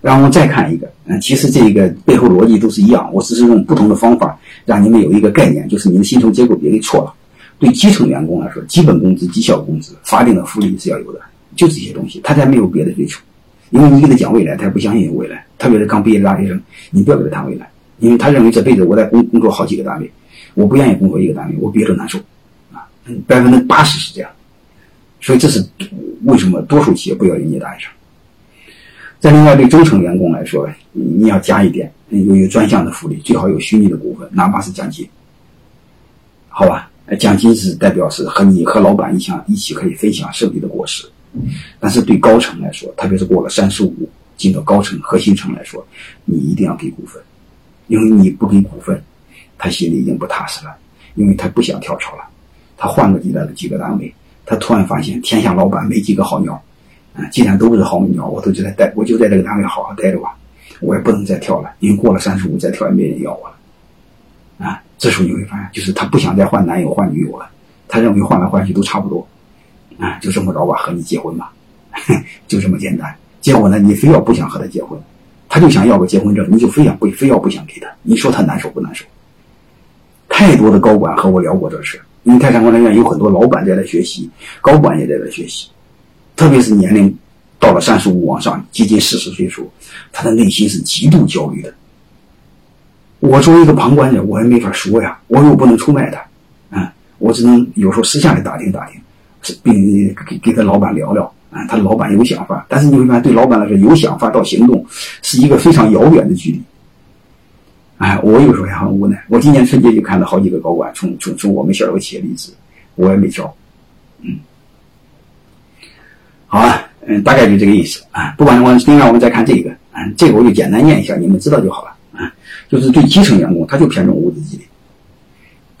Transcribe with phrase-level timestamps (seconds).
[0.00, 7.12] 然后我们再看一个，嗯，其实这个背后逻辑都是一样，我只是用不同的方法让你们有一个概念，就是你的薪酬结构别给错了。
[7.58, 11.20] 对基层员工来说，基本工资、绩效工资、法定的福利是要有的，
[11.56, 13.20] 就这些东西，他才没有别的追求。
[13.70, 15.44] 因为你给他讲未来，他也不相信有未来。
[15.58, 16.60] 特别是刚毕业的大学生，
[16.90, 17.68] 你不要给他谈未来，
[17.98, 20.10] 因为他认为这辈子我在工工作好几个单位，
[20.54, 22.18] 我不愿意工作一个单位，我憋着难受，
[22.72, 22.86] 啊，
[23.26, 24.30] 百分之八十是这样。
[25.20, 25.66] 所以这是
[26.24, 27.90] 为什么多数企业不要应届大学生。
[29.26, 35.04] 再另外，对中层员工来说，你要加一点，有有专项的福利，最好有虚拟的股份，哪怕是奖金，
[36.48, 36.88] 好吧？
[37.18, 41.04] 奖金是代表是和你和老板一起一起可以分享胜利的果实。
[41.80, 45.84] 但是对高层来说，特别是过了三十五进到高层核心层来说，
[46.24, 47.20] 你一定要给股份，
[47.88, 49.02] 因为你不给股份，
[49.58, 50.72] 他心里已经不踏实了，
[51.16, 52.22] 因为他不想跳槽了，
[52.76, 54.14] 他换个几个几个单位，
[54.44, 56.62] 他突然发现天下老板没几个好鸟。
[57.16, 60.36] 啊，既然都不是好鸟，我都就在待，我就在这个单位好好待着吧，
[60.80, 64.66] 我也不能再跳了，因为过了三十五再跳也没人要我了。
[64.66, 67.48] 啊，这时候你会发现，就是他不想再换男友换女友了，
[67.88, 69.26] 他认为换来换去都差不多，
[69.98, 71.52] 啊，就这么着吧，和你结婚吧，
[72.46, 73.14] 就这么简单。
[73.40, 74.98] 结果呢，你非要不想和他结婚，
[75.48, 79.04] 他就想要个结婚证，你就非要不非要不想给他，你说他难受不难受？
[80.28, 84.28] 太多的高管和我聊过这事，因为泰山管理院有很多老板在这学习，
[84.60, 85.68] 高管也在这学习。
[86.36, 87.12] 特别是年龄
[87.58, 89.66] 到了三十五往上，接近四十岁时候，
[90.12, 91.74] 他的内心是极度焦虑的。
[93.20, 99.00] 我作为一个旁观者，我也没法说呀，我又不能出卖他，啊，我只能有时候私下里打听打听，
[99.62, 104.84] 并给给他老板聊聊，啊，他老板有想法，但是你会发现，对老板来说，有想法到行动
[105.22, 106.62] 是一个非常遥远的距离。
[107.96, 109.24] 哎，我有时候也很无奈。
[109.28, 112.52] 我今年春节就看到好几个高管从从从我们小有企业离职，
[112.94, 113.56] 我也没招，
[114.20, 114.38] 嗯。
[116.56, 118.34] 好啊，嗯，大概就这个意思啊。
[118.38, 122.32] 不管我另外我们再看这个，啊，这个我就简单念一下，你们知道就好了啊。
[122.70, 124.64] 就是对基层员工，他就偏重物质激励，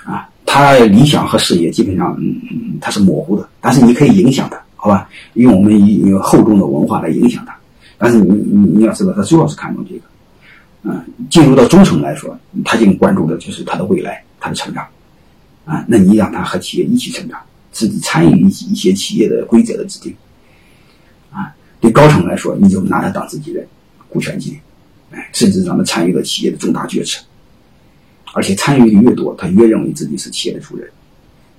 [0.04, 5.08] 啊，他理想和事业基本上，嗯，他是模糊的，但是你可以影响他，好吧？
[5.32, 7.56] 用我们用厚重的文化来影响他。
[7.96, 10.02] 但是你你你要知道，他主要是看重这个，
[10.82, 14.86] 嗯，进入到中层来说，他更关注的就是他的未来，他的成长，
[15.64, 17.40] 啊，那你让他和企业一起成长，
[17.72, 20.14] 自己参与一一些企业的规则的制定。
[21.80, 23.64] 对高层来说，你就拿他当自己的，
[24.08, 24.58] 股权激励，
[25.10, 27.22] 哎，甚至咱们参与了企业的重大决策，
[28.32, 30.88] 而且参与的越多，他越认为自己是企业的主人。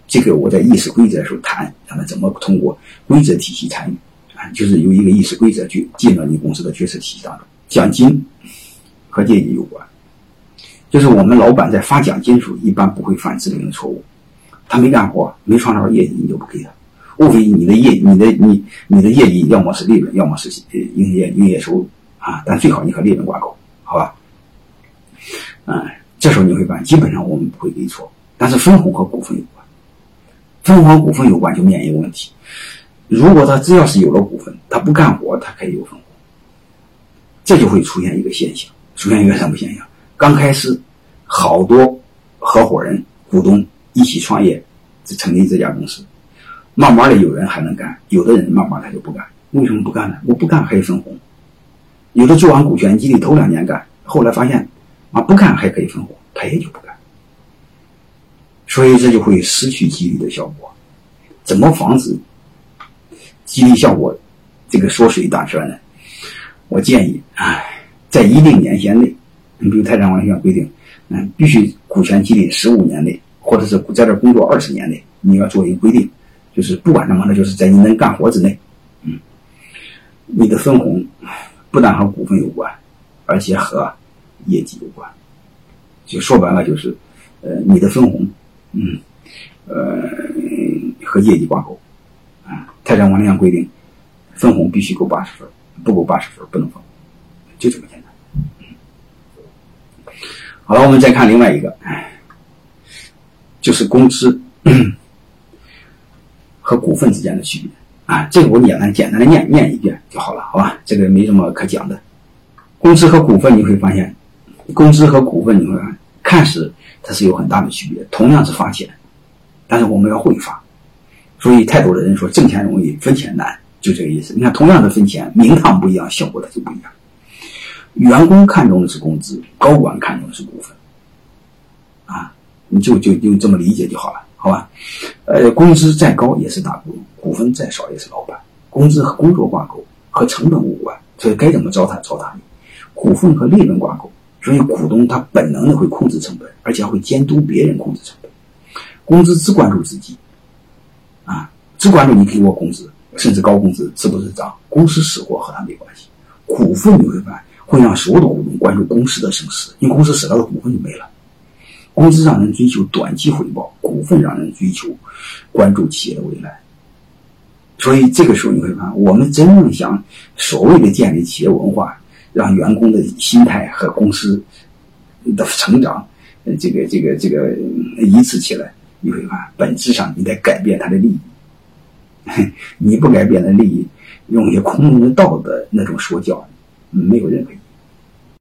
[0.08, 2.78] 这个我在议事规则的时候谈，咱们怎么通过
[3.08, 3.94] 规则体系参与，
[4.38, 7.46] 啊，就是由一个议事规则去进到你公司的决策体系当中。
[7.68, 8.26] 奖金
[9.10, 9.86] 和业绩有关，
[10.90, 14.02] 就是我们老板在发奖金的时候，一般不会犯致命的错误，
[14.70, 16.70] 他没干活，没创造业绩，你就不给他。
[17.18, 21.90] 无非你的业，你的你你的业绩要么是利润，要么是营业营业收入
[22.20, 24.16] 啊，但最好你和利润挂钩，好吧？
[25.66, 25.84] 嗯，
[26.20, 28.10] 这时候你会发现，基本上我们不会给错。
[28.38, 29.66] 但是分红和股份有关，
[30.64, 32.32] 分红和股份有关就面临一个问题：
[33.08, 36.02] 如果他只要是有了股份，他不干活，他可以有分红，
[37.44, 39.84] 这就会出现一个现象，出现一个什么现象？
[40.16, 40.80] 刚开始
[41.26, 42.00] 好多
[42.38, 44.64] 合伙人、股东一起创业，
[45.18, 46.06] 成立这家公司。
[46.80, 49.26] 慢慢的，有人还能干，有的人慢慢他就不干。
[49.50, 50.18] 为什么不干呢？
[50.26, 51.18] 我不干还有分红。
[52.14, 54.68] 有的做完股权激励，头两年干，后来发现
[55.12, 56.94] 啊不干还可以分红，他也就不干。
[58.68, 60.72] 所以这就会失去激励的效果。
[61.44, 62.16] 怎么防止
[63.44, 64.16] 激励效果
[64.70, 65.74] 这个缩水打折呢？
[66.68, 67.66] 我建议哎，
[68.12, 69.12] 在一定年限内，
[69.58, 70.70] 你比如泰山管理院规定，
[71.10, 76.08] 嗯，必须股权激励十五年内，或者是在这工作二十年内，你要做一个规定。
[76.58, 78.58] 就是不管什么的，就是在你能干活之内，
[79.04, 79.20] 嗯，
[80.26, 81.06] 你的分红
[81.70, 82.74] 不但和股份有关，
[83.28, 83.94] 而且和
[84.48, 85.08] 业绩有关。
[86.08, 86.98] 就说白了，就是
[87.42, 88.28] 呃，你的分红，
[88.72, 89.00] 嗯，
[89.68, 90.10] 呃，
[91.06, 91.80] 和业绩挂钩。
[92.44, 93.70] 啊，泰山管理院规定，
[94.34, 95.48] 分红必须够八十分，
[95.84, 96.82] 不够八十分不能分，
[97.60, 98.12] 就这么简单。
[100.64, 101.78] 好了，我们再看另外一个，
[103.62, 104.42] 就是工资。
[106.68, 107.70] 和股份之间的区别
[108.14, 110.78] 啊，这个我简单简单的念念一遍就好了，好吧？
[110.84, 111.98] 这个没什么可讲的。
[112.78, 114.14] 工资和股份你会发现，
[114.74, 116.70] 工资和股份你会发现看似
[117.02, 118.90] 它是有很大的区别，同样是发钱，
[119.66, 120.62] 但是我们要会发，
[121.40, 124.34] 所以太多的人说挣钱容易分钱难，就这个意思。
[124.34, 126.92] 你看，同样的分钱，名堂不一样，效果它就不一样。
[127.94, 130.76] 员工看重的是工资，高管看重的是股份，
[132.08, 132.34] 啊，
[132.68, 134.20] 你就就就这么理解就好了。
[134.40, 134.70] 好吧，
[135.38, 138.36] 呃，工资再高也是大股东，股份再少也是老板。
[138.72, 142.42] 工资和工作挂钩，和成本无关，所以该怎么糟蹋糟蹋你。
[142.96, 144.12] 股份和利润挂钩，
[144.42, 148.32] 所以股东他本能的会控制成本，而且会监督别人控制成本。
[149.06, 150.18] 公司只关注自己，
[151.24, 156.08] 啊，只关注你给我工资，甚至高工资是不是涨，公司死活和他没关系。
[156.46, 161.08] 股份你会发现会让所有的股东关注公司的生死，因为公司死了，股份就没了。
[161.98, 164.88] 公司让人追求短期回报，股份让人追求
[165.52, 166.60] 关注企业的未来。
[167.80, 170.04] 所以这个时候你会发现，我们真正想
[170.36, 172.00] 所谓的建立企业文化，
[172.34, 174.40] 让员工的心态和公司
[175.36, 176.08] 的成长，
[176.60, 177.58] 这个这个这个
[177.98, 181.18] 一致起来，你会发现，本质上你得改变他的利益。
[182.78, 183.88] 你不改变的利益，
[184.28, 186.48] 用一些空洞的道德那种说教，
[186.92, 187.58] 没有任何意义。